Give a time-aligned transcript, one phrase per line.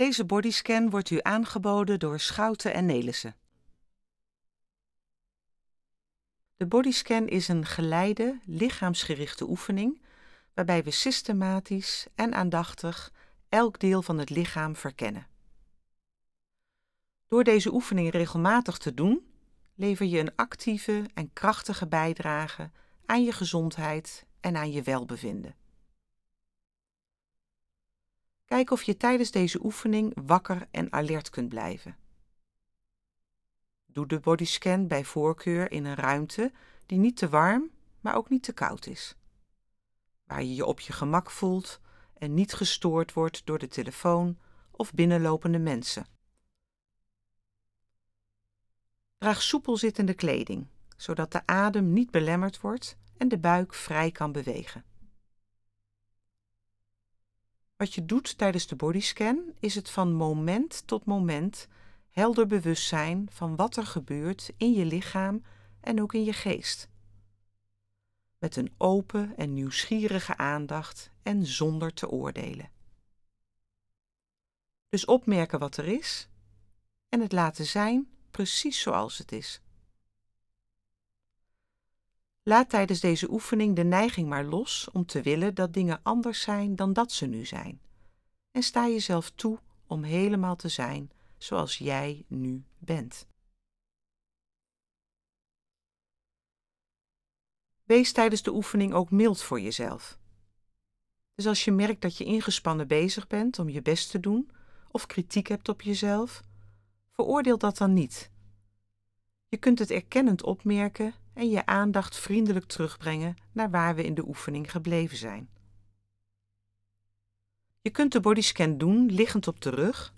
[0.00, 3.36] Deze bodyscan wordt u aangeboden door Schouten en Nelissen.
[6.56, 10.02] De bodyscan is een geleide, lichaamsgerichte oefening
[10.54, 13.12] waarbij we systematisch en aandachtig
[13.48, 15.26] elk deel van het lichaam verkennen.
[17.28, 19.32] Door deze oefening regelmatig te doen,
[19.74, 22.70] lever je een actieve en krachtige bijdrage
[23.06, 25.59] aan je gezondheid en aan je welbevinden.
[28.50, 31.96] Kijk of je tijdens deze oefening wakker en alert kunt blijven.
[33.86, 36.52] Doe de bodyscan bij voorkeur in een ruimte
[36.86, 39.16] die niet te warm, maar ook niet te koud is.
[40.24, 41.80] Waar je je op je gemak voelt
[42.14, 44.38] en niet gestoord wordt door de telefoon
[44.70, 46.06] of binnenlopende mensen.
[49.18, 54.32] Draag soepel zittende kleding, zodat de adem niet belemmerd wordt en de buik vrij kan
[54.32, 54.89] bewegen.
[57.80, 61.68] Wat je doet tijdens de bodyscan is het van moment tot moment
[62.10, 65.42] helder bewustzijn van wat er gebeurt in je lichaam
[65.80, 66.88] en ook in je geest.
[68.38, 72.70] Met een open en nieuwsgierige aandacht en zonder te oordelen.
[74.88, 76.28] Dus opmerken wat er is
[77.08, 79.60] en het laten zijn precies zoals het is.
[82.50, 86.76] Laat tijdens deze oefening de neiging maar los om te willen dat dingen anders zijn
[86.76, 87.80] dan dat ze nu zijn.
[88.50, 93.26] En sta jezelf toe om helemaal te zijn zoals jij nu bent.
[97.84, 100.18] Wees tijdens de oefening ook mild voor jezelf.
[101.34, 104.50] Dus als je merkt dat je ingespannen bezig bent om je best te doen
[104.90, 106.40] of kritiek hebt op jezelf,
[107.10, 108.30] veroordeel dat dan niet.
[109.48, 114.26] Je kunt het erkennend opmerken en je aandacht vriendelijk terugbrengen naar waar we in de
[114.26, 115.48] oefening gebleven zijn.
[117.80, 120.14] Je kunt de bodyscan doen liggend op de rug,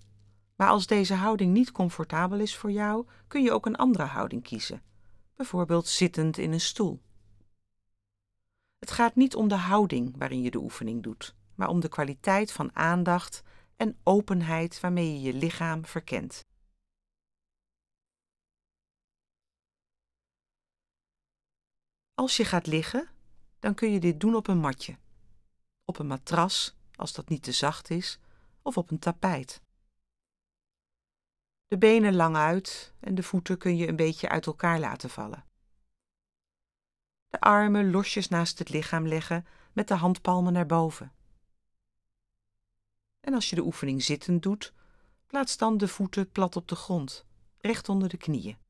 [0.56, 4.42] maar als deze houding niet comfortabel is voor jou, kun je ook een andere houding
[4.42, 4.82] kiezen,
[5.36, 7.02] bijvoorbeeld zittend in een stoel.
[8.78, 12.52] Het gaat niet om de houding waarin je de oefening doet, maar om de kwaliteit
[12.52, 13.42] van aandacht
[13.76, 16.44] en openheid waarmee je je lichaam verkent.
[22.22, 23.08] Als je gaat liggen,
[23.58, 24.98] dan kun je dit doen op een matje,
[25.84, 28.18] op een matras als dat niet te zacht is,
[28.62, 29.62] of op een tapijt.
[31.66, 35.44] De benen lang uit en de voeten kun je een beetje uit elkaar laten vallen.
[37.28, 41.12] De armen losjes naast het lichaam leggen met de handpalmen naar boven.
[43.20, 44.72] En als je de oefening zittend doet,
[45.26, 47.24] plaats dan de voeten plat op de grond,
[47.58, 48.60] recht onder de knieën.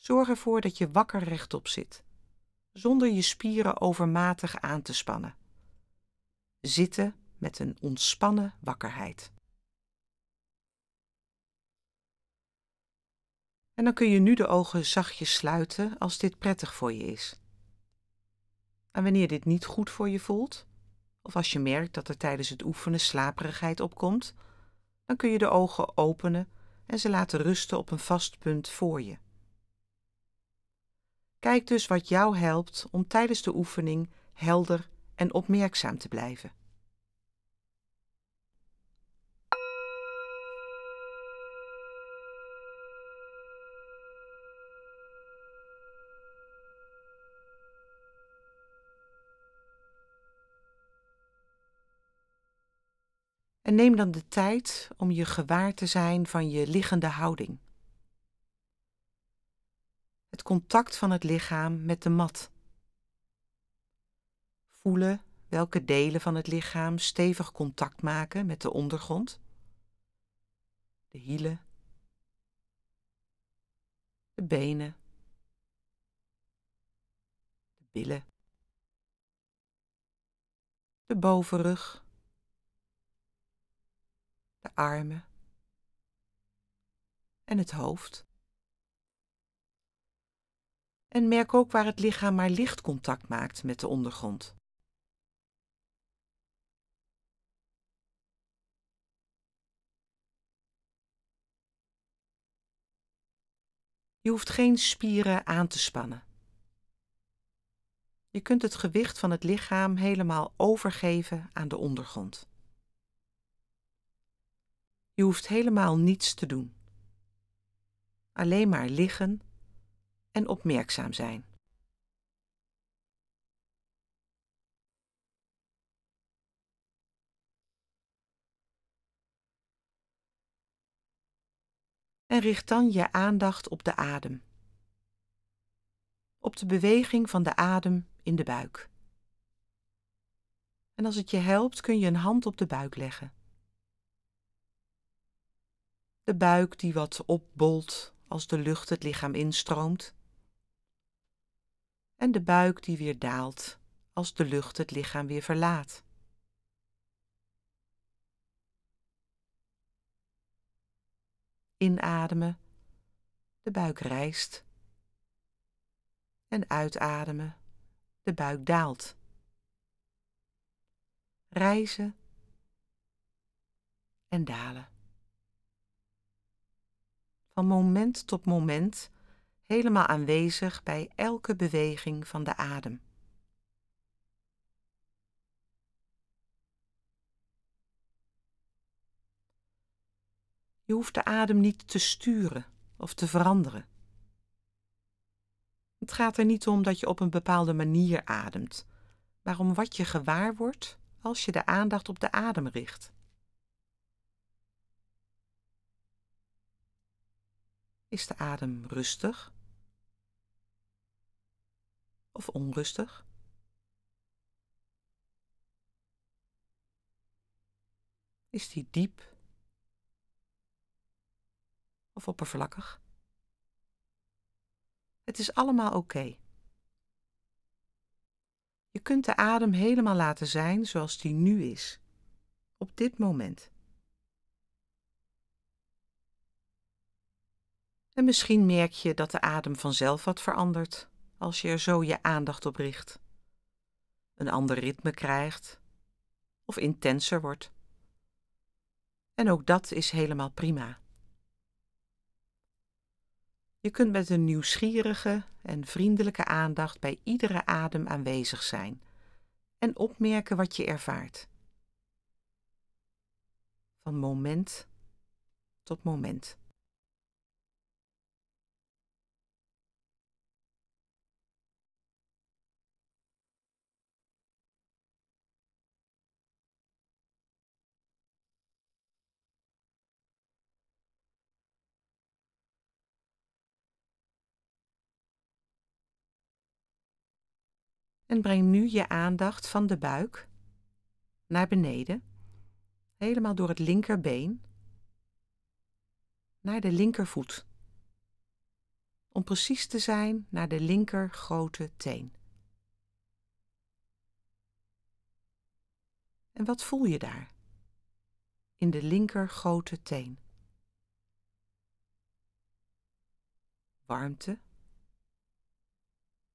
[0.00, 2.04] Zorg ervoor dat je wakker rechtop zit,
[2.72, 5.36] zonder je spieren overmatig aan te spannen.
[6.60, 9.32] Zitten met een ontspannen wakkerheid.
[13.74, 17.40] En dan kun je nu de ogen zachtjes sluiten als dit prettig voor je is.
[18.90, 20.66] En wanneer dit niet goed voor je voelt,
[21.22, 24.34] of als je merkt dat er tijdens het oefenen slaperigheid opkomt,
[25.04, 26.52] dan kun je de ogen openen
[26.86, 29.18] en ze laten rusten op een vast punt voor je.
[31.40, 36.52] Kijk dus wat jou helpt om tijdens de oefening helder en opmerkzaam te blijven.
[53.62, 57.58] En neem dan de tijd om je gewaar te zijn van je liggende houding
[60.40, 62.50] het contact van het lichaam met de mat.
[64.68, 69.40] Voelen welke delen van het lichaam stevig contact maken met de ondergrond.
[71.10, 71.60] De hielen,
[74.34, 74.96] de benen,
[77.76, 78.24] de billen,
[81.06, 82.04] de bovenrug,
[84.60, 85.24] de armen
[87.44, 88.28] en het hoofd.
[91.10, 94.54] En merk ook waar het lichaam maar licht contact maakt met de ondergrond.
[104.20, 106.24] Je hoeft geen spieren aan te spannen.
[108.30, 112.48] Je kunt het gewicht van het lichaam helemaal overgeven aan de ondergrond.
[115.14, 116.74] Je hoeft helemaal niets te doen.
[118.32, 119.40] Alleen maar liggen
[120.32, 121.44] en opmerkzaam zijn.
[132.26, 134.42] En richt dan je aandacht op de adem,
[136.38, 138.88] op de beweging van de adem in de buik.
[140.94, 143.32] En als het je helpt, kun je een hand op de buik leggen.
[146.24, 150.14] De buik die wat opbolt als de lucht het lichaam instroomt.
[152.20, 153.78] En de buik die weer daalt
[154.12, 156.02] als de lucht het lichaam weer verlaat.
[161.76, 162.58] Inademen,
[163.62, 164.64] de buik rijst.
[166.48, 167.56] En uitademen,
[168.22, 169.16] de buik daalt.
[171.48, 172.16] Rijzen
[174.28, 174.88] en dalen.
[177.52, 179.10] Van moment tot moment
[179.70, 183.00] helemaal aanwezig bij elke beweging van de adem.
[190.84, 193.88] Je hoeft de adem niet te sturen of te veranderen.
[195.98, 198.86] Het gaat er niet om dat je op een bepaalde manier ademt,
[199.42, 203.12] maar om wat je gewaar wordt als je de aandacht op de adem richt.
[208.08, 209.52] Is de adem rustig
[212.40, 213.26] of onrustig?
[218.50, 219.36] Is die diep
[222.12, 223.00] of oppervlakkig?
[225.24, 226.36] Het is allemaal oké.
[228.90, 232.00] Je kunt de adem helemaal laten zijn zoals die nu is,
[232.76, 233.70] op dit moment.
[238.12, 241.09] En misschien merk je dat de adem vanzelf wat verandert
[241.40, 243.20] als je er zo je aandacht op richt.
[244.34, 245.80] Een ander ritme krijgt
[246.64, 247.72] of intenser wordt.
[249.34, 251.00] En ook dat is helemaal prima.
[253.80, 259.02] Je kunt met een nieuwsgierige en vriendelijke aandacht bij iedere adem aanwezig zijn
[259.78, 261.48] en opmerken wat je ervaart.
[264.02, 264.88] Van moment
[265.82, 266.58] tot moment.
[288.30, 290.48] En breng nu je aandacht van de buik
[291.46, 292.22] naar beneden,
[293.16, 294.62] helemaal door het linkerbeen,
[296.60, 297.66] naar de linkervoet.
[299.28, 302.32] Om precies te zijn naar de linker grote teen.
[306.52, 307.52] En wat voel je daar?
[308.76, 310.38] In de linker grote teen.
[314.04, 314.58] Warmte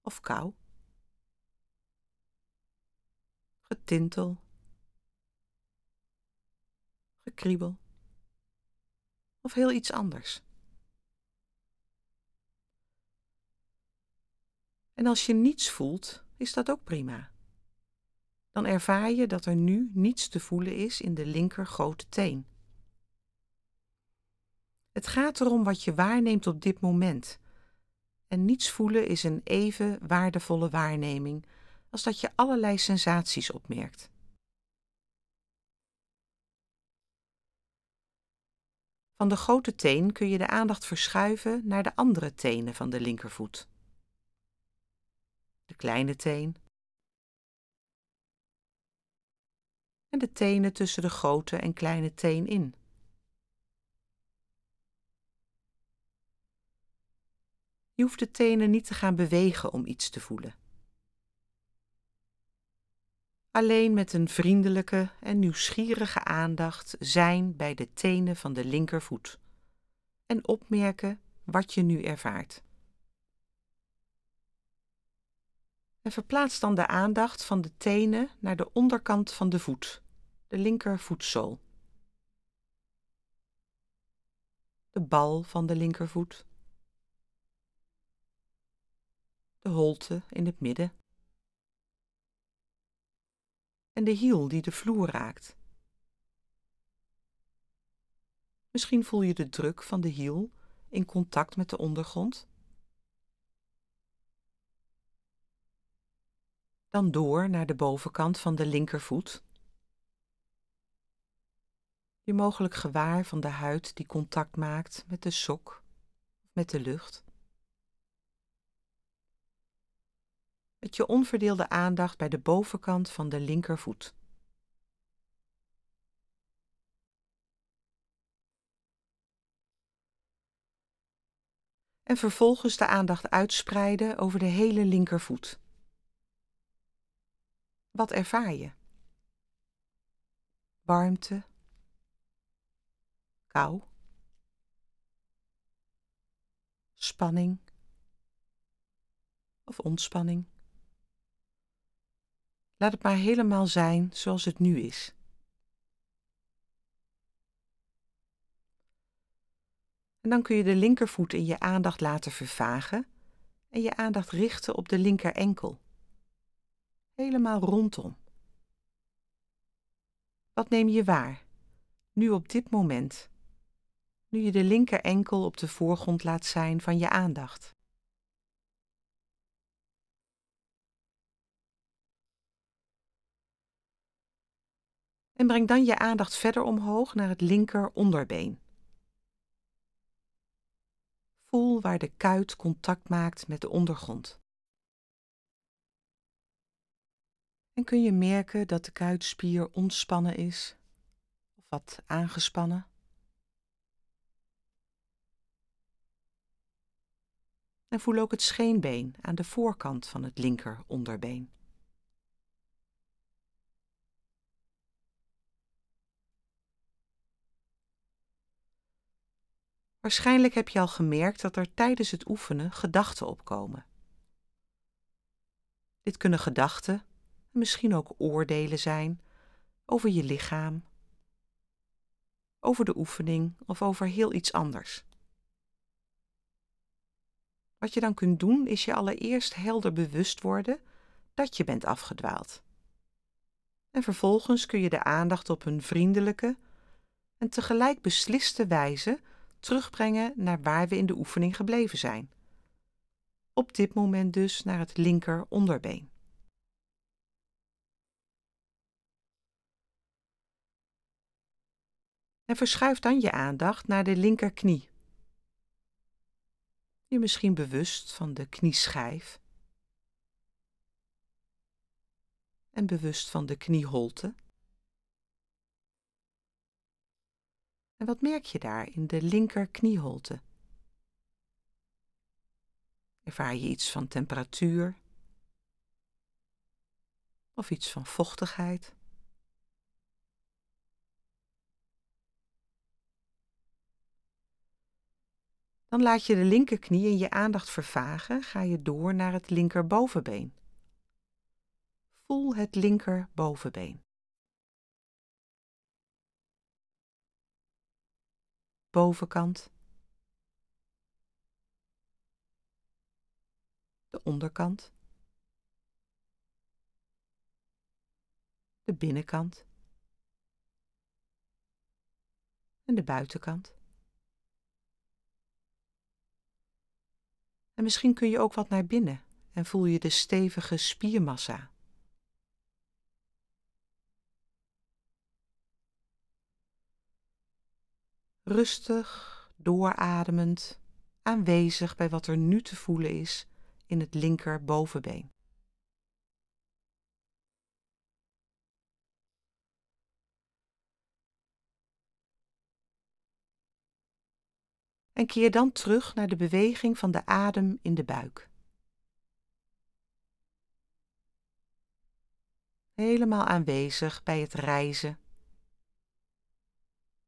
[0.01, 0.54] of kou?
[3.67, 4.41] Getintel,
[7.23, 7.77] gekriebel
[9.41, 10.41] of heel iets anders.
[14.94, 17.31] En als je niets voelt, is dat ook prima.
[18.51, 22.45] Dan ervaar je dat er nu niets te voelen is in de linker grote teen.
[24.91, 27.39] Het gaat erom wat je waarneemt op dit moment.
[28.27, 31.45] En niets voelen is een even waardevolle waarneming
[31.96, 34.10] als dat je allerlei sensaties opmerkt.
[39.18, 43.02] Van de grote teen kun je de aandacht verschuiven naar de andere tenen van de
[43.02, 43.68] linkervoet.
[45.66, 46.56] De kleine teen.
[50.10, 52.75] En de tenen tussen de grote en kleine teen in.
[57.94, 60.64] Je hoeft de tenen niet te gaan bewegen om iets te voelen
[63.55, 69.39] alleen met een vriendelijke en nieuwsgierige aandacht zijn bij de tenen van de linkervoet
[70.25, 72.63] en opmerken wat je nu ervaart.
[76.01, 80.01] En verplaats dan de aandacht van de tenen naar de onderkant van de voet,
[80.47, 81.59] de linkervoetzool.
[84.91, 86.45] De bal van de linkervoet.
[89.62, 90.91] De holte in het midden
[93.96, 95.56] en de hiel die de vloer raakt.
[98.72, 100.52] Misschien voel je de druk van de hiel
[100.90, 102.48] in contact met de ondergrond.
[106.90, 109.44] Dan door naar de bovenkant van de linkervoet.
[112.24, 115.84] Je mogelijk gewaar van de huid die contact maakt met de sok
[116.42, 117.25] of met de lucht.
[120.86, 124.15] Met je onverdeelde aandacht bij de bovenkant van de linkervoet.
[132.04, 135.60] En vervolgens de aandacht uitspreiden over de hele linkervoet.
[137.92, 138.72] Wat ervaar je?
[140.82, 141.44] Warmte,
[143.48, 143.82] kou,
[146.94, 147.60] spanning
[149.63, 150.54] of ontspanning.
[152.77, 155.13] Laat het maar helemaal zijn zoals het nu is.
[160.22, 163.08] En dan kun je de linkervoet in je aandacht laten vervagen
[163.70, 165.79] en je aandacht richten op de linker enkel.
[167.13, 168.15] Helemaal rondom.
[170.53, 171.46] Wat neem je waar,
[172.13, 173.29] nu op dit moment,
[174.29, 177.75] nu je de linker enkel op de voorgrond laat zijn van je aandacht?
[185.36, 188.60] En breng dan je aandacht verder omhoog naar het linker onderbeen.
[191.46, 194.39] Voel waar de kuit contact maakt met de ondergrond.
[197.74, 200.77] En kun je merken dat de kuitspier ontspannen is
[201.56, 202.88] of wat aangespannen?
[207.88, 211.54] En voel ook het scheenbeen aan de voorkant van het linker onderbeen.
[220.05, 223.85] Waarschijnlijk heb je al gemerkt dat er tijdens het oefenen gedachten opkomen.
[226.03, 227.03] Dit kunnen gedachten,
[227.51, 229.21] misschien ook oordelen zijn,
[229.85, 230.83] over je lichaam,
[232.59, 235.03] over de oefening of over heel iets anders.
[237.77, 240.79] Wat je dan kunt doen is je allereerst helder bewust worden
[241.33, 242.62] dat je bent afgedwaald.
[243.91, 246.57] En vervolgens kun je de aandacht op een vriendelijke
[247.38, 249.19] en tegelijk besliste wijze
[249.65, 252.31] terugbrengen naar waar we in de oefening gebleven zijn.
[253.53, 256.10] Op dit moment dus naar het linker onderbeen.
[262.45, 264.89] En verschuif dan je aandacht naar de linkerknie.
[267.07, 269.39] Je misschien bewust van de knieschijf
[272.72, 274.36] en bewust van de knieholte.
[277.98, 280.42] En wat merk je daar in de linker knieholte?
[283.24, 284.98] Ervaar je iets van temperatuur?
[287.54, 288.96] Of iets van vochtigheid?
[295.88, 300.54] Dan laat je de linkerknie in je aandacht vervagen, ga je door naar het linkerbovenbeen.
[302.25, 304.04] Voel het linkerbovenbeen.
[308.96, 309.70] Bovenkant,
[314.10, 314.92] de onderkant,
[318.84, 319.66] de binnenkant
[322.84, 323.74] en de buitenkant.
[327.74, 329.24] En misschien kun je ook wat naar binnen
[329.54, 331.75] en voel je de stevige spiermassa.
[338.46, 340.80] Rustig, doorademend,
[341.22, 343.48] aanwezig bij wat er nu te voelen is
[343.86, 345.32] in het linker bovenbeen.
[355.14, 358.50] En keer dan terug naar de beweging van de adem in de buik.
[362.94, 365.25] Helemaal aanwezig bij het reizen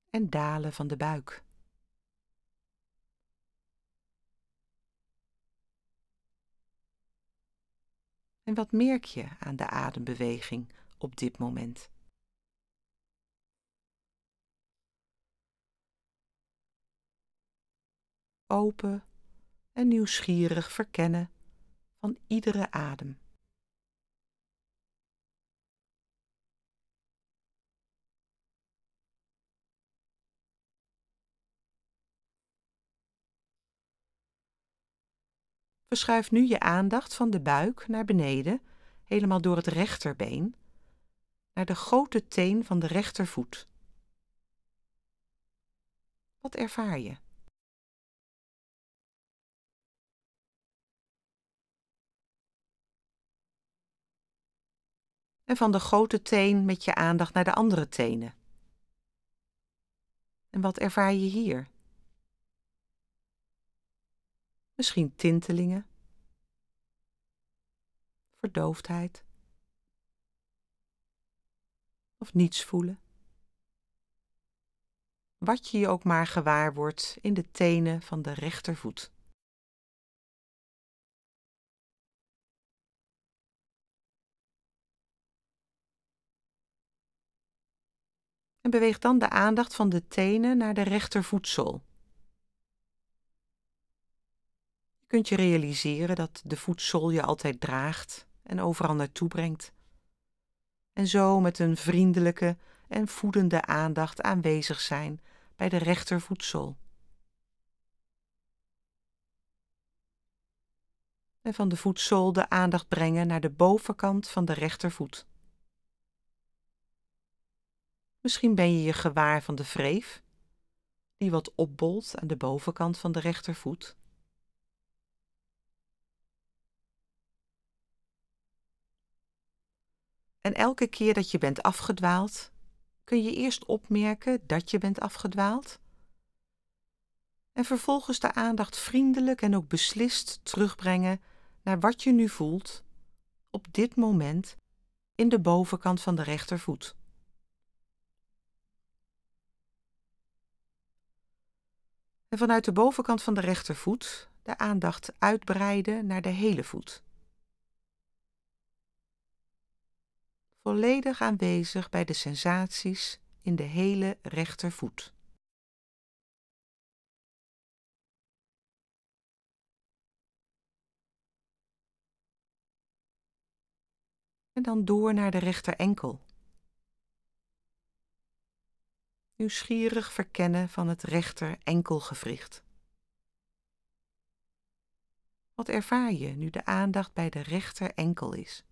[0.09, 1.43] en dalen van de buik.
[8.43, 11.89] En wat merk je aan de adembeweging op dit moment?
[18.47, 19.03] Open
[19.71, 21.31] en nieuwsgierig verkennen
[21.99, 23.26] van iedere adem.
[35.87, 38.61] Verschuif nu je aandacht van de buik naar beneden,
[39.03, 40.55] helemaal door het rechterbeen,
[41.53, 43.67] naar de grote teen van de rechtervoet.
[46.39, 47.17] Wat ervaar je?
[55.45, 58.33] En van de grote teen met je aandacht naar de andere tenen.
[60.49, 61.67] En wat ervaar je hier?
[64.77, 65.87] Misschien tintelingen,
[68.35, 69.23] verdoofdheid
[72.17, 72.99] of niets voelen.
[75.37, 79.11] Wat je je ook maar gewaar wordt in de tenen van de rechtervoet.
[88.61, 91.86] En beweeg dan de aandacht van de tenen naar de rechtervoetzool.
[95.07, 99.73] Je kunt je realiseren dat de voetzool je altijd draagt en overal naartoe brengt.
[100.93, 105.21] En zo met een vriendelijke en voedende aandacht aanwezig zijn
[105.55, 106.77] bij de rechtervoetzool.
[111.41, 115.25] En van de voetzool de aandacht brengen naar de bovenkant van de rechtervoet.
[118.21, 120.23] Misschien ben je je gewaar van de wreef,
[121.17, 123.96] die wat opbolt aan de bovenkant van de rechtervoet.
[130.47, 132.51] En elke keer dat je bent afgedwaald,
[133.03, 135.79] kun je eerst opmerken dat je bent afgedwaald.
[137.53, 141.21] En vervolgens de aandacht vriendelijk en ook beslist terugbrengen
[141.61, 142.83] naar wat je nu voelt
[143.49, 144.57] op dit moment
[145.15, 146.95] in de bovenkant van de rechtervoet.
[152.29, 157.05] En vanuit de bovenkant van de rechtervoet de aandacht uitbreiden naar de hele voet.
[160.67, 165.13] Volledig aanwezig bij de sensaties in de hele rechtervoet.
[174.53, 176.21] En dan door naar de rechterenkel.
[179.35, 182.63] nieuwsgierig verkennen van het rechter enkelgewricht.
[185.53, 188.65] Wat ervaar je nu de aandacht bij de rechter enkel is?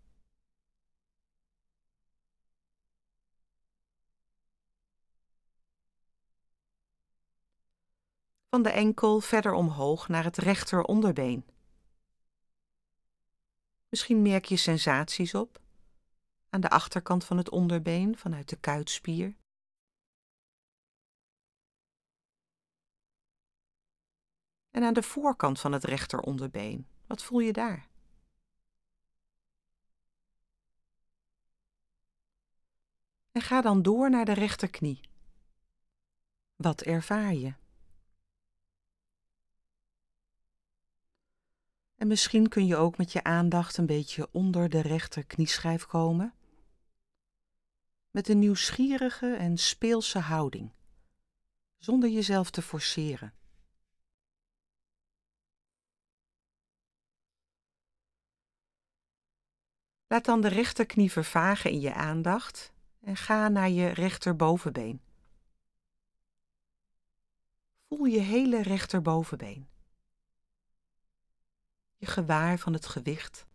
[8.55, 11.45] Van de enkel verder omhoog naar het rechter onderbeen.
[13.89, 15.61] Misschien merk je sensaties op
[16.49, 19.35] aan de achterkant van het onderbeen vanuit de kuitspier.
[24.71, 26.87] en aan de voorkant van het rechteronderbeen.
[27.07, 27.87] Wat voel je daar?
[33.31, 34.99] En ga dan door naar de rechterknie.
[36.55, 37.63] Wat ervaar je?
[41.95, 46.33] En misschien kun je ook met je aandacht een beetje onder de rechterknieschijf komen.
[48.11, 50.71] Met een nieuwsgierige en speelse houding,
[51.77, 53.33] zonder jezelf te forceren.
[60.07, 65.01] Laat dan de rechterknie vervagen in je aandacht en ga naar je rechterbovenbeen.
[67.87, 69.74] Voel je hele rechterbovenbeen.
[72.05, 73.45] Gewaar van het gewicht.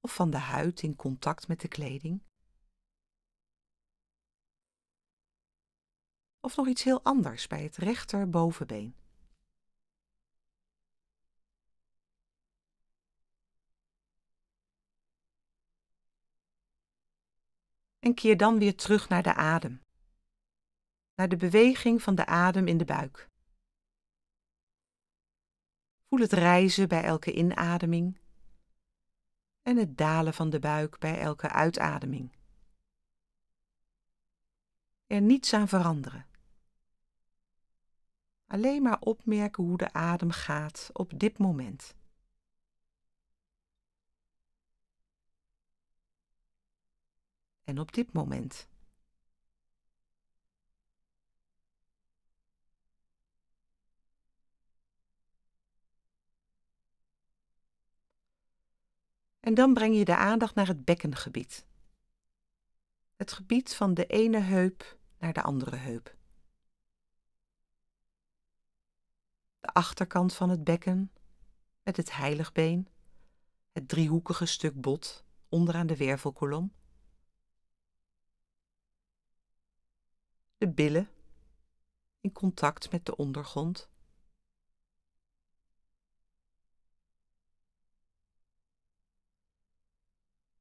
[0.00, 2.22] Of van de huid in contact met de kleding.
[6.40, 8.94] Of nog iets heel anders bij het rechterbovenbeen.
[18.06, 19.80] en keer dan weer terug naar de adem.
[21.14, 23.28] Naar de beweging van de adem in de buik.
[26.16, 28.18] Voel het reizen bij elke inademing
[29.62, 32.32] en het dalen van de buik bij elke uitademing.
[35.06, 36.26] Er niets aan veranderen.
[38.46, 41.94] Alleen maar opmerken hoe de adem gaat op dit moment.
[47.64, 48.68] en op dit moment.
[59.46, 61.66] En dan breng je de aandacht naar het bekkengebied.
[63.16, 66.16] Het gebied van de ene heup naar de andere heup.
[69.60, 71.12] De achterkant van het bekken
[71.82, 72.88] met het heiligbeen,
[73.72, 76.72] het driehoekige stuk bot onderaan de wervelkolom
[80.58, 81.08] de billen
[82.20, 83.88] in contact met de ondergrond.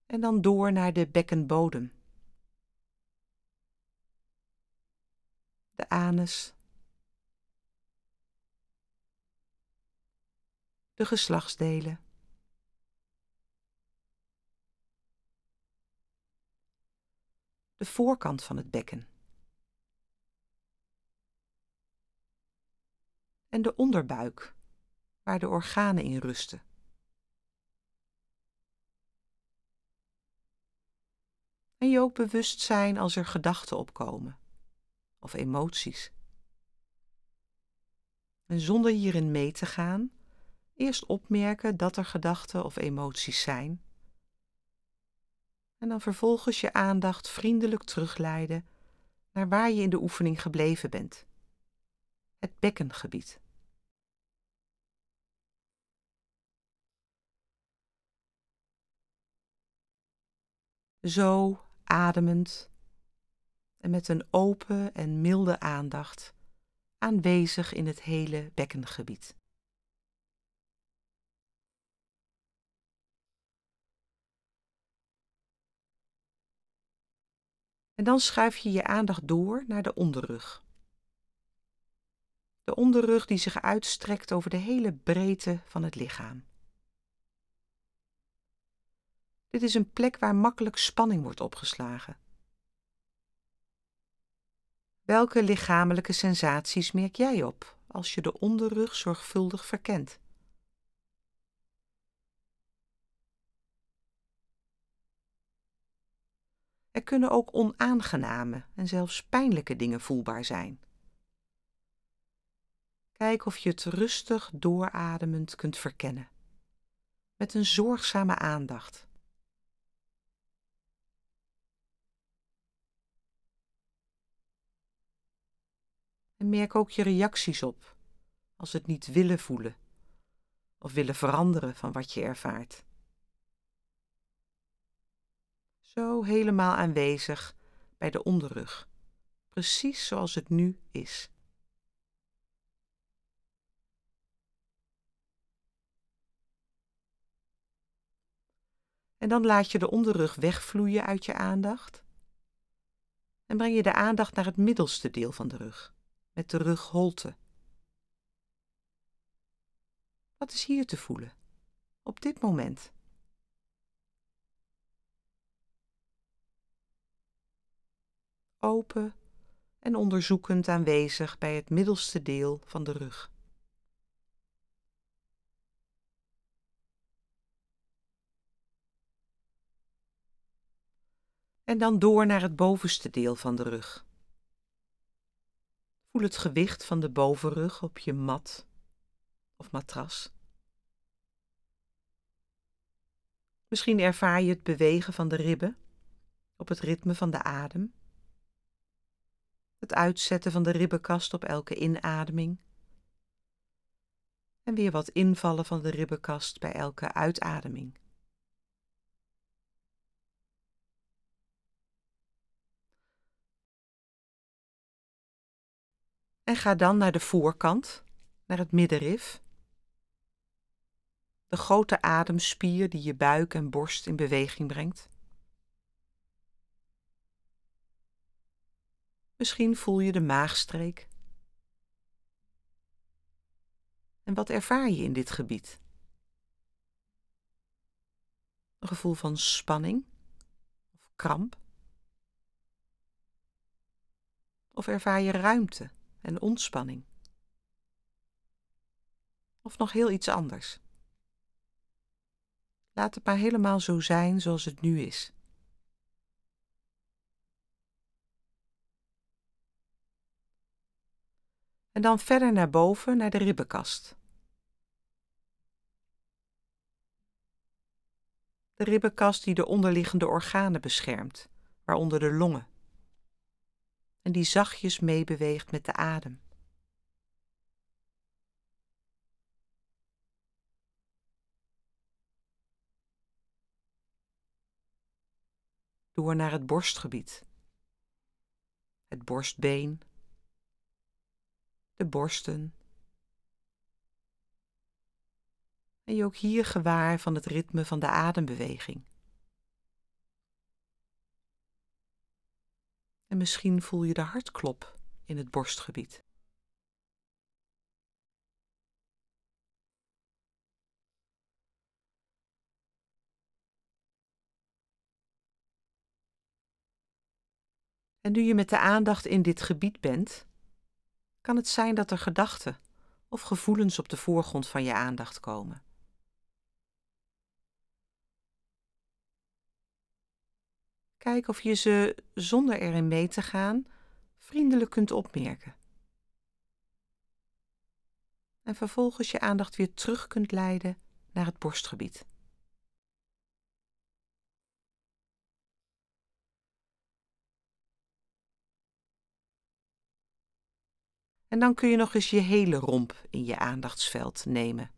[0.05, 1.93] En dan door naar de bekkenbodem.
[5.75, 6.53] De anus.
[10.93, 11.99] De geslachtsdelen.
[17.77, 19.07] De voorkant van het bekken.
[23.49, 24.55] En de onderbuik,
[25.23, 26.61] waar de organen in rusten.
[31.77, 34.37] En je ook bewust zijn als er gedachten opkomen
[35.19, 36.11] of emoties.
[38.45, 40.11] En zonder hierin mee te gaan,
[40.73, 43.83] eerst opmerken dat er gedachten of emoties zijn.
[45.77, 48.67] En dan vervolgens je aandacht vriendelijk terugleiden
[49.31, 51.25] naar waar je in de oefening gebleven bent.
[52.39, 53.39] Het bekkengebied.
[61.01, 62.69] Zo ademend
[63.77, 66.33] en met een open en milde aandacht
[66.97, 69.35] aanwezig in het hele bekkengebied.
[77.95, 80.63] En dan schuif je je aandacht door naar de onderrug.
[82.63, 86.43] De onderrug die zich uitstrekt over de hele breedte van het lichaam.
[89.49, 92.17] Dit is een plek waar makkelijk spanning wordt opgeslagen.
[95.01, 100.19] Welke lichamelijke sensaties merk jij op als je de onderrug zorgvuldig verkent?
[106.91, 110.79] Er kunnen ook onaangename en zelfs pijnlijke dingen voelbaar zijn.
[113.11, 116.29] Kijk of je het rustig doorademend kunt verkennen,
[117.35, 119.04] met een zorgzame aandacht.
[126.37, 127.95] En merk ook je reacties op
[128.55, 129.75] als het niet willen voelen
[130.77, 132.83] of willen veranderen van wat je ervaart.
[135.79, 137.55] Zo helemaal aanwezig
[137.97, 138.89] bij de onderrug,
[139.49, 141.29] precies zoals het nu is.
[149.17, 152.03] En dan laat je de onderrug wegvloeien uit je aandacht.
[153.45, 155.94] En breng je de aandacht naar het middelste deel van de rug
[156.35, 157.35] met de rugholte.
[160.37, 161.33] Wat is hier te voelen,
[162.03, 162.91] op dit moment?
[168.59, 169.15] Open
[169.79, 173.31] en onderzoekend aanwezig bij het middelste deel van de rug.
[181.63, 184.05] En dan door naar het bovenste deel van de rug.
[186.15, 188.65] Voel het gewicht van de bovenrug op je mat
[189.55, 190.33] of matras.
[193.67, 195.77] Misschien ervaar je het bewegen van de ribben
[196.55, 197.93] op het ritme van de adem.
[199.77, 202.57] Het uitzetten van de ribbenkast op elke inademing.
[204.63, 207.97] En weer wat invallen van de ribbenkast bij elke uitademing.
[216.45, 218.03] En ga dan naar de voorkant,
[218.45, 219.41] naar het middenrif.
[221.47, 225.09] De grote ademspier die je buik en borst in beweging brengt.
[229.35, 231.07] Misschien voel je de maagstreek.
[234.23, 235.79] En wat ervaar je in dit gebied?
[238.79, 240.05] Een gevoel van spanning
[240.93, 241.57] of kramp?
[244.71, 245.89] Of ervaar je ruimte?
[246.25, 247.03] En ontspanning.
[249.61, 250.79] Of nog heel iets anders.
[252.93, 255.33] Laat het maar helemaal zo zijn zoals het nu is.
[261.91, 264.15] En dan verder naar boven naar de ribbenkast.
[268.73, 271.49] De ribbenkast die de onderliggende organen beschermt,
[271.83, 272.67] waaronder de longen
[274.25, 276.41] en die zachtjes meebeweegt met de adem.
[286.13, 287.45] Door naar het borstgebied.
[289.07, 290.01] het borstbeen,
[291.95, 292.75] de borsten.
[296.03, 299.05] En je ook hier gewaar van het ritme van de adembeweging.
[303.27, 306.23] En misschien voel je de hartklop in het borstgebied.
[318.21, 320.45] En nu je met de aandacht in dit gebied bent,
[321.41, 322.79] kan het zijn dat er gedachten
[323.27, 325.83] of gevoelens op de voorgrond van je aandacht komen.
[331.25, 333.85] Kijk of je ze, zonder erin mee te gaan,
[334.37, 335.75] vriendelijk kunt opmerken.
[338.63, 340.97] En vervolgens je aandacht weer terug kunt leiden
[341.31, 342.25] naar het borstgebied.
[351.47, 354.91] En dan kun je nog eens je hele romp in je aandachtsveld nemen.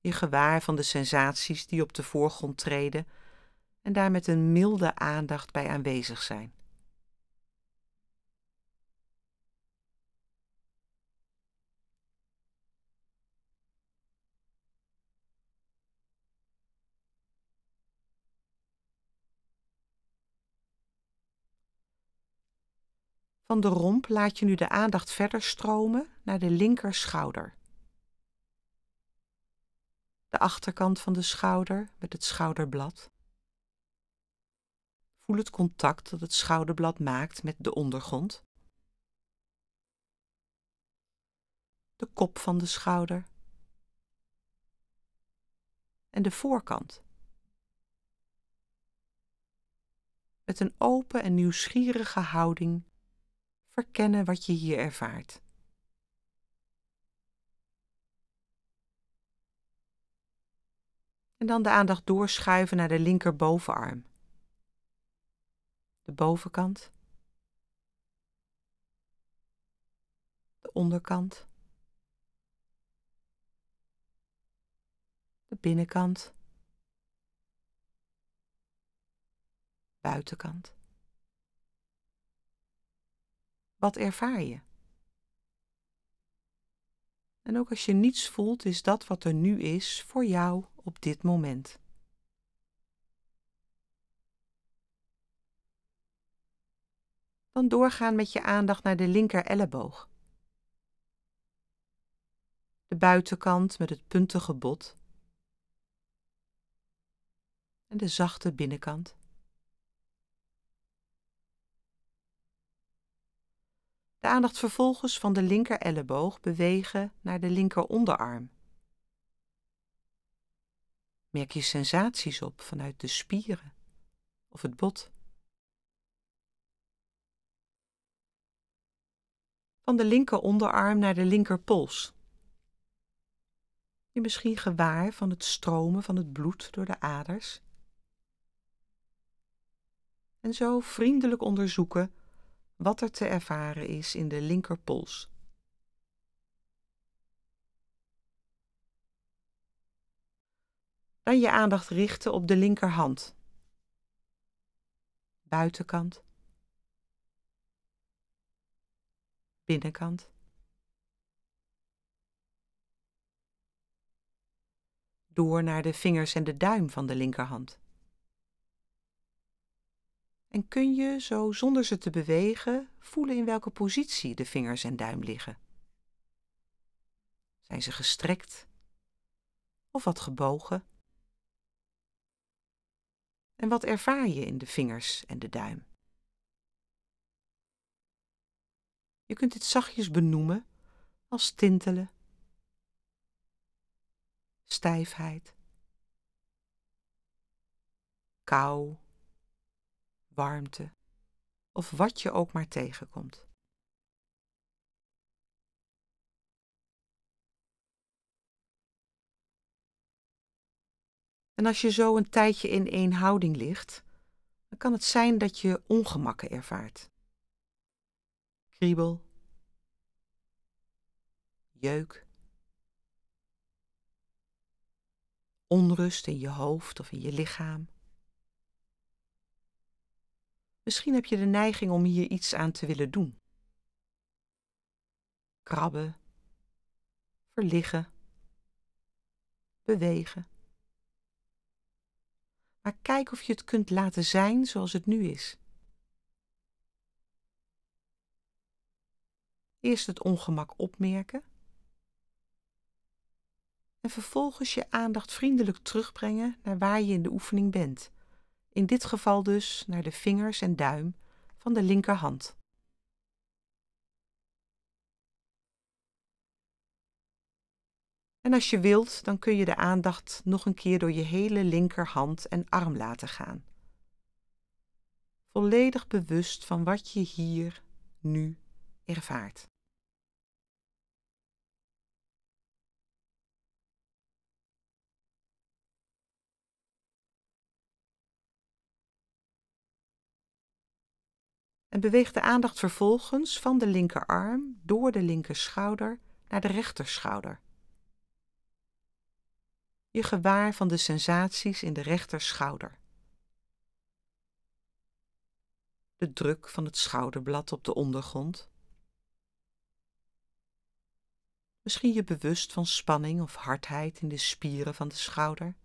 [0.00, 3.06] Je gewaar van de sensaties die op de voorgrond treden
[3.84, 6.52] en daar met een milde aandacht bij aanwezig zijn.
[23.46, 27.54] Van de romp laat je nu de aandacht verder stromen naar de linker schouder.
[30.28, 33.12] De achterkant van de schouder met het schouderblad.
[35.26, 38.44] Voel het contact dat het schouderblad maakt met de ondergrond.
[41.96, 43.24] De kop van de schouder.
[46.10, 47.02] En de voorkant.
[50.44, 52.82] Met een open en nieuwsgierige houding
[53.70, 55.42] verkennen wat je hier ervaart.
[61.36, 64.13] En dan de aandacht doorschuiven naar de linkerbovenarm.
[66.04, 66.92] De bovenkant.
[70.60, 71.46] De onderkant.
[75.48, 76.34] De binnenkant.
[80.00, 80.74] Buitenkant.
[83.76, 84.60] Wat ervaar je?
[87.42, 91.00] En ook als je niets voelt, is dat wat er nu is voor jou op
[91.00, 91.78] dit moment.
[97.54, 100.08] Dan doorgaan met je aandacht naar de linker elleboog.
[102.86, 104.96] De buitenkant met het puntige bot.
[107.86, 109.16] En de zachte binnenkant.
[114.18, 118.50] De aandacht vervolgens van de linker elleboog bewegen naar de linker onderarm.
[121.30, 123.74] Merk je sensaties op vanuit de spieren
[124.48, 125.13] of het bot.
[129.84, 132.14] Van de linker onderarm naar de linkerpols.
[134.12, 137.62] Je misschien gewaar van het stromen van het bloed door de aders.
[140.40, 142.14] En zo vriendelijk onderzoeken
[142.76, 145.30] wat er te ervaren is in de linkerpols.
[151.22, 153.36] Dan je aandacht richten op de linkerhand.
[155.42, 156.22] Buitenkant.
[159.64, 160.30] Binnenkant.
[165.26, 167.78] Door naar de vingers en de duim van de linkerhand.
[170.48, 174.96] En kun je, zo zonder ze te bewegen, voelen in welke positie de vingers en
[174.96, 175.58] duim liggen.
[177.62, 178.66] Zijn ze gestrekt
[179.90, 180.84] of wat gebogen?
[183.56, 185.93] En wat ervaar je in de vingers en de duim?
[189.26, 190.66] Je kunt dit zachtjes benoemen
[191.28, 192.10] als tintelen,
[194.64, 195.54] stijfheid,
[198.44, 198.96] kou
[200.28, 200.92] warmte
[201.72, 203.46] of wat je ook maar tegenkomt.
[211.54, 214.02] En als je zo een tijdje in één houding ligt,
[214.68, 217.12] dan kan het zijn dat je ongemakken ervaart.
[218.78, 219.24] Kriebel,
[221.72, 222.26] jeuk,
[225.66, 227.88] onrust in je hoofd of in je lichaam.
[230.82, 233.38] Misschien heb je de neiging om hier iets aan te willen doen.
[235.62, 236.16] Krabben,
[237.52, 238.08] verliggen,
[239.84, 240.48] bewegen.
[242.82, 245.56] Maar kijk of je het kunt laten zijn zoals het nu is.
[249.84, 251.42] Eerst het ongemak opmerken
[254.00, 258.12] en vervolgens je aandacht vriendelijk terugbrengen naar waar je in de oefening bent.
[258.72, 261.16] In dit geval dus naar de vingers en duim
[261.56, 262.56] van de linkerhand.
[268.40, 271.64] En als je wilt, dan kun je de aandacht nog een keer door je hele
[271.64, 273.64] linkerhand en arm laten gaan.
[275.48, 277.82] Volledig bewust van wat je hier,
[278.18, 278.58] nu
[279.04, 279.72] ervaart.
[291.94, 297.60] En beweeg de aandacht vervolgens van de linkerarm door de linkerschouder naar de rechterschouder.
[300.10, 302.98] Je gewaar van de sensaties in de rechterschouder.
[306.16, 308.68] De druk van het schouderblad op de ondergrond.
[311.82, 315.76] Misschien je bewust van spanning of hardheid in de spieren van de schouder.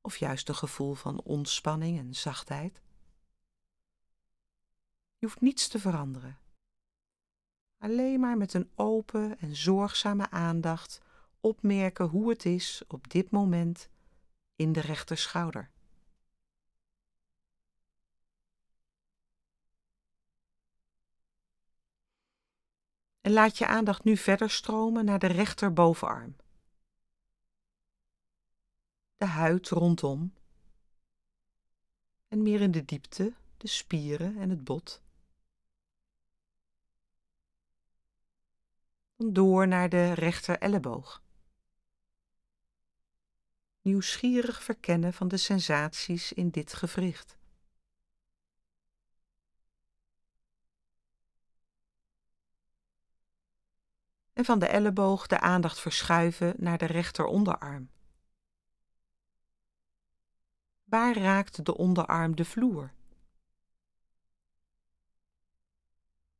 [0.00, 2.82] Of juist een gevoel van ontspanning en zachtheid.
[5.18, 6.38] Je hoeft niets te veranderen.
[7.78, 11.00] Alleen maar met een open en zorgzame aandacht
[11.40, 13.88] opmerken hoe het is op dit moment
[14.56, 15.70] in de rechterschouder.
[23.20, 26.36] En laat je aandacht nu verder stromen naar de rechterbovenarm.
[29.16, 30.34] De huid rondom.
[32.28, 35.06] En meer in de diepte, de spieren en het bot.
[39.18, 41.22] Door naar de rechter elleboog.
[43.80, 47.36] Nieuwsgierig verkennen van de sensaties in dit gewricht.
[54.32, 57.90] En van de elleboog de aandacht verschuiven naar de rechter onderarm.
[60.84, 62.92] Waar raakt de onderarm de vloer?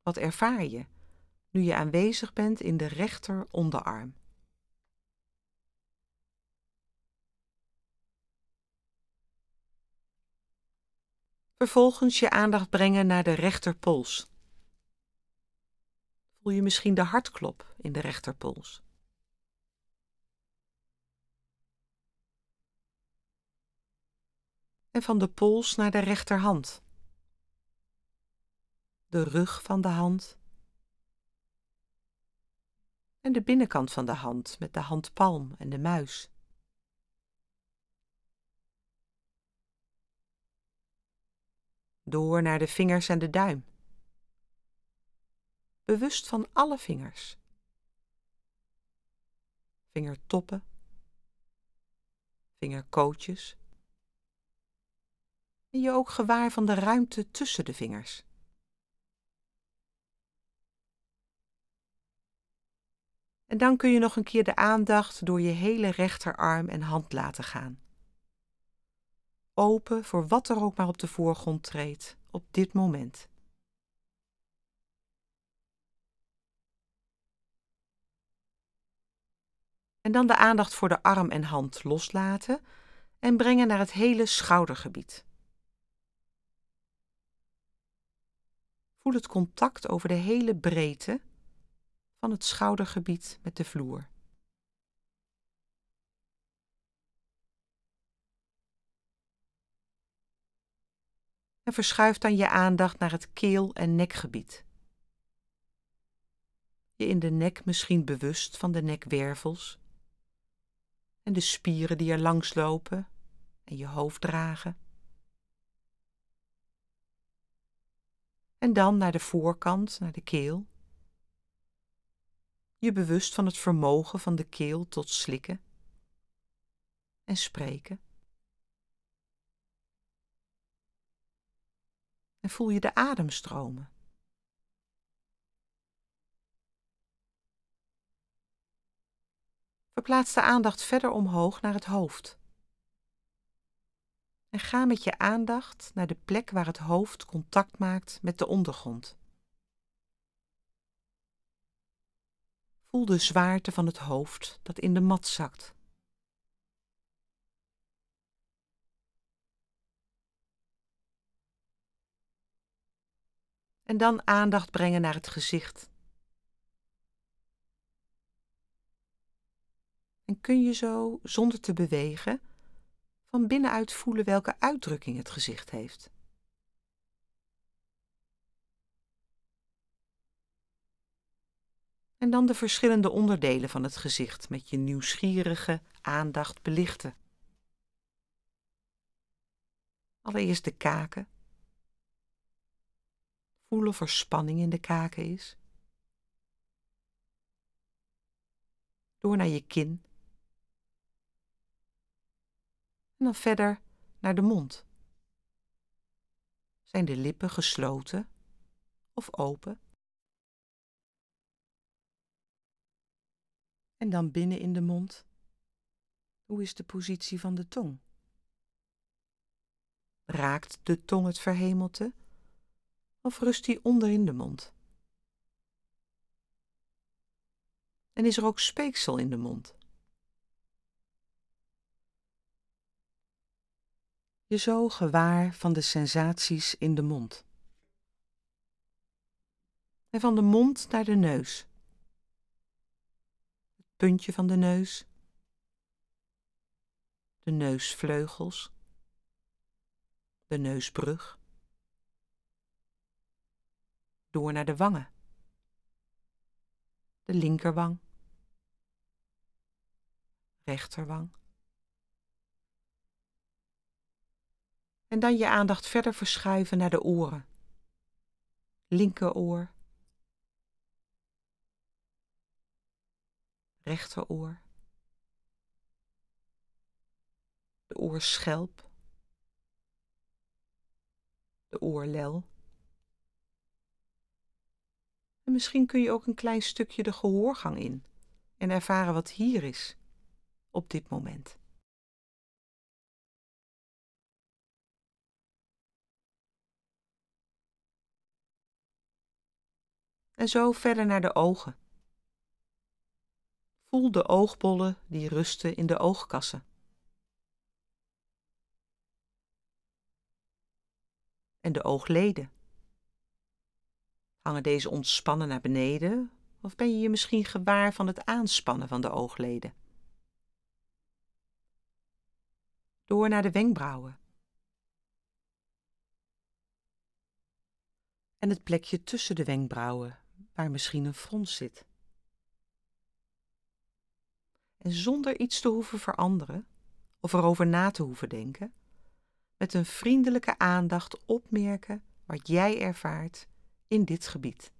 [0.03, 0.87] Wat ervaar je?
[1.63, 4.15] Je aanwezig bent in de rechter onderarm.
[11.57, 14.31] Vervolgens je aandacht brengen naar de rechterpols.
[16.41, 18.83] Voel je misschien de hartklop in de rechterpols?
[24.91, 26.83] En van de pols naar de rechterhand.
[29.07, 30.38] De rug van de hand
[33.21, 36.31] en de binnenkant van de hand met de handpalm en de muis.
[42.03, 43.65] Door naar de vingers en de duim.
[45.85, 47.39] Bewust van alle vingers.
[49.93, 50.65] Vingertoppen,
[52.59, 53.57] vingerkootjes.
[55.71, 58.28] En je ook gewaar van de ruimte tussen de vingers.
[63.49, 67.13] En dan kun je nog een keer de aandacht door je hele rechterarm en hand
[67.13, 67.79] laten gaan.
[69.55, 73.29] Open voor wat er ook maar op de voorgrond treedt op dit moment.
[80.01, 82.61] En dan de aandacht voor de arm en hand loslaten
[83.19, 85.25] en brengen naar het hele schoudergebied.
[88.99, 91.21] Voel het contact over de hele breedte
[92.19, 94.09] van het schoudergebied met de vloer.
[101.63, 104.65] En verschuif dan je aandacht naar het keel- en nekgebied.
[106.95, 109.79] Je in de nek misschien bewust van de nekwervels
[111.23, 113.09] en de spieren die er langs lopen
[113.65, 114.79] en je hoofd dragen.
[118.59, 120.67] En dan naar de voorkant, naar de keel
[122.79, 125.61] je bewust van het vermogen van de keel tot slikken
[127.25, 128.01] en spreken.
[132.41, 133.91] En voel je de adem stromen.
[139.93, 142.39] Verplaats de aandacht verder omhoog naar het hoofd.
[144.49, 148.47] En ga met je aandacht naar de plek waar het hoofd contact maakt met de
[148.47, 149.18] ondergrond.
[152.91, 155.75] Voel de zwaarte van het hoofd dat in de mat zakt.
[163.83, 165.91] En dan aandacht brengen naar het gezicht.
[170.25, 172.41] En kun je zo, zonder te bewegen,
[173.31, 176.11] van binnenuit voelen welke uitdrukking het gezicht heeft.
[182.19, 187.17] En dan de verschillende onderdelen van het gezicht met je nieuwsgierige aandacht belichten.
[190.23, 191.29] Allereerst de kaken.
[193.69, 195.57] Voel of er spanning in de kaken is.
[199.19, 200.03] Door naar je kin.
[203.17, 203.81] En dan verder
[204.19, 204.87] naar de mond.
[206.85, 208.29] Zijn de lippen gesloten
[209.13, 209.81] of open?
[213.99, 215.27] En dan binnen in de mond.
[216.45, 217.99] Hoe is de positie van de tong?
[220.25, 222.13] Raakt de tong het verhemelte
[223.21, 224.73] of rust die onder in de mond?
[228.13, 229.75] En is er ook speeksel in de mond?
[234.47, 237.45] Je zo gewaar van de sensaties in de mond.
[240.11, 241.68] En van de mond naar de neus.
[243.99, 245.07] Puntje van de neus.
[247.43, 248.73] De neusvleugels.
[250.47, 251.39] De neusbrug.
[254.31, 255.11] Door naar de wangen.
[257.25, 257.99] De linkerwang.
[260.65, 261.33] Rechterwang.
[265.09, 267.47] En dan je aandacht verder verschuiven naar de oren.
[268.89, 269.77] Linkeroor.
[273.89, 274.61] Rechteroor.
[277.87, 278.91] De oorschelp.
[281.69, 282.45] De oorlel.
[285.45, 288.05] En misschien kun je ook een klein stukje de gehoorgang in
[288.57, 289.97] en ervaren wat hier is
[290.71, 291.59] op dit moment.
[300.35, 301.88] En zo verder naar de ogen.
[303.99, 306.65] De oogbollen die rusten in de oogkassen.
[311.61, 312.51] En de oogleden.
[314.41, 316.31] Hangen deze ontspannen naar beneden
[316.61, 319.75] of ben je je misschien gewaar van het aanspannen van de oogleden?
[323.05, 324.19] Door naar de wenkbrauwen.
[328.39, 330.19] En het plekje tussen de wenkbrauwen,
[330.55, 331.85] waar misschien een frons zit.
[334.79, 336.67] En zonder iets te hoeven veranderen
[337.21, 338.73] of erover na te hoeven denken,
[339.57, 343.49] met een vriendelijke aandacht opmerken wat jij ervaart
[343.89, 344.73] in dit gebied.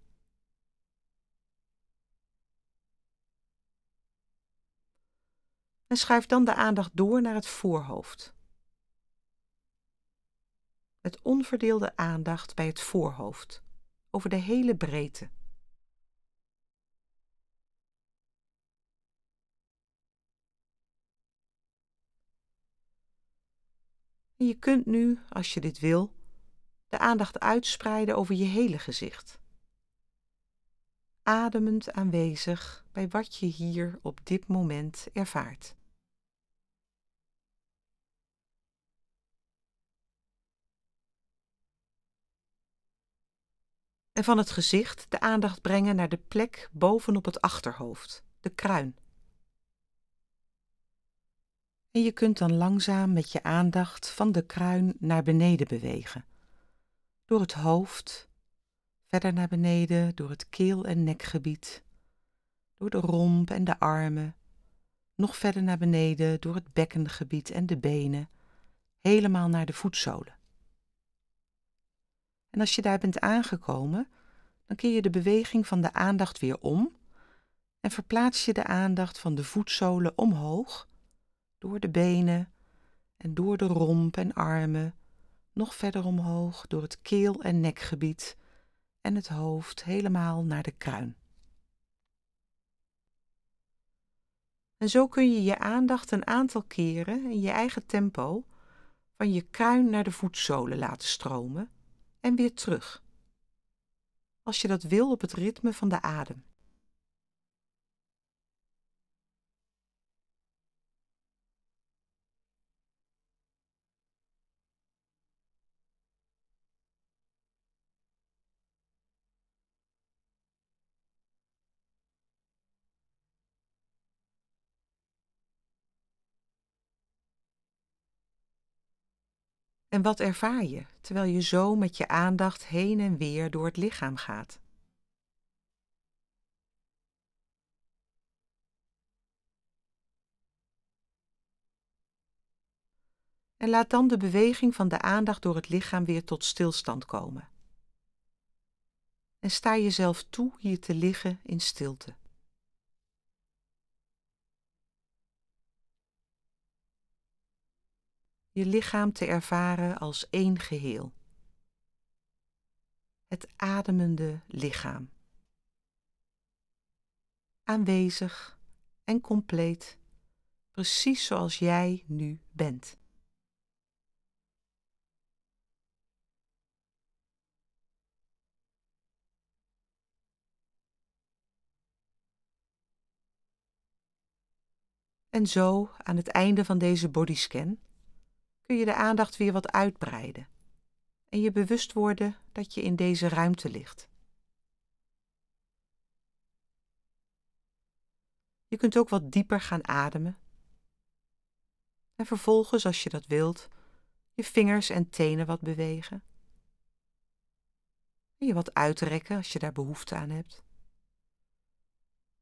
[5.87, 8.35] En schuif dan de aandacht door naar het voorhoofd.
[11.01, 13.63] Met onverdeelde aandacht bij het voorhoofd,
[14.11, 15.31] over de hele breedte.
[24.39, 26.13] En je kunt nu, als je dit wil,
[26.89, 29.39] de aandacht uitspreiden over je hele gezicht.
[31.23, 35.77] Ademend aanwezig bij wat je hier op dit moment ervaart.
[44.13, 48.97] En van het gezicht de aandacht brengen naar de plek bovenop het achterhoofd, de kruin.
[51.99, 56.25] En je kunt dan langzaam met je aandacht van de kruin naar beneden bewegen
[57.25, 58.29] door het hoofd,
[59.07, 61.83] verder naar beneden door het keel- en nekgebied,
[62.77, 64.37] door de romp en de armen,
[65.15, 68.29] nog verder naar beneden door het bekkengebied en de benen,
[69.01, 70.37] helemaal naar de voetzolen.
[72.51, 74.09] En als je daar bent aangekomen,
[74.67, 76.97] dan keer je de beweging van de aandacht weer om
[77.81, 80.88] en verplaats je de aandacht van de voetzolen omhoog,
[81.59, 82.53] door de benen
[83.17, 84.95] en door de romp en armen,
[85.53, 88.37] nog verder omhoog door het keel- en nekgebied
[89.01, 91.17] en het hoofd helemaal naar de kruin.
[94.77, 98.45] En zo kun je je aandacht een aantal keren in je eigen tempo
[99.17, 101.71] Van je kruin naar de voetzolen laten stromen
[102.21, 103.03] en weer terug.
[104.43, 106.45] Als je dat wil op het ritme van de adem.
[129.89, 133.77] En wat ervaar je terwijl je zo met je aandacht heen en weer door het
[133.77, 134.61] lichaam gaat?
[143.57, 147.49] En laat dan de beweging van de aandacht door het lichaam weer tot stilstand komen.
[149.39, 152.15] En sta jezelf toe hier te liggen in stilte.
[158.59, 161.13] Je lichaam te ervaren als één geheel.
[163.27, 165.11] Het ademende lichaam.
[167.63, 168.59] Aanwezig
[169.05, 169.99] en compleet,
[170.71, 172.97] precies zoals jij nu bent.
[185.29, 187.79] En zo, aan het einde van deze bodyscan,
[188.69, 190.49] kun je de aandacht weer wat uitbreiden
[191.29, 194.09] en je bewust worden dat je in deze ruimte ligt.
[198.67, 200.39] Je kunt ook wat dieper gaan ademen.
[202.15, 203.69] En vervolgens, als je dat wilt,
[204.35, 206.23] je vingers en tenen wat bewegen.
[208.39, 210.63] En je wat uitrekken als je daar behoefte aan hebt.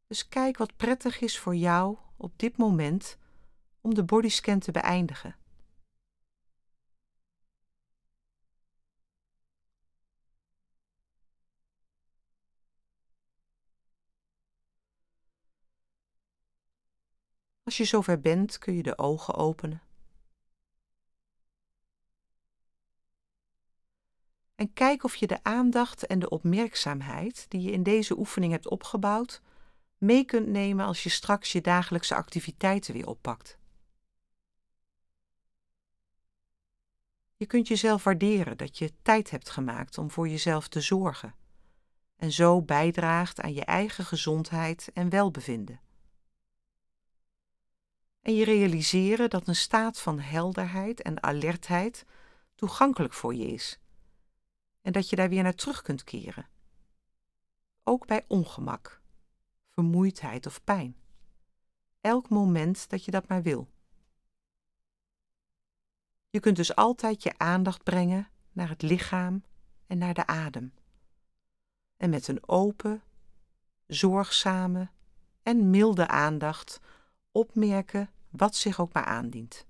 [0.06, 3.18] Dus kijk wat prettig is voor jou op dit moment
[3.80, 5.36] om de bodyscan te beëindigen.
[17.66, 19.82] Als je zover bent, kun je de ogen openen.
[24.54, 28.68] En kijk of je de aandacht en de opmerkzaamheid die je in deze oefening hebt
[28.68, 29.42] opgebouwd,
[29.98, 33.58] mee kunt nemen als je straks je dagelijkse activiteiten weer oppakt.
[37.36, 41.34] Je kunt jezelf waarderen dat je tijd hebt gemaakt om voor jezelf te zorgen
[42.16, 45.80] en zo bijdraagt aan je eigen gezondheid en welbevinden
[48.26, 52.04] en je realiseren dat een staat van helderheid en alertheid
[52.54, 53.78] toegankelijk voor je is
[54.82, 56.48] en dat je daar weer naar terug kunt keren.
[57.82, 59.00] Ook bij ongemak,
[59.68, 60.96] vermoeidheid of pijn.
[62.00, 63.68] Elk moment dat je dat maar wil.
[66.30, 69.44] Je kunt dus altijd je aandacht brengen naar het lichaam
[69.86, 70.74] en naar de adem.
[71.96, 73.02] En met een open,
[73.86, 74.88] zorgzame
[75.42, 76.80] en milde aandacht
[77.30, 79.66] opmerken wat zich ook maar aandient.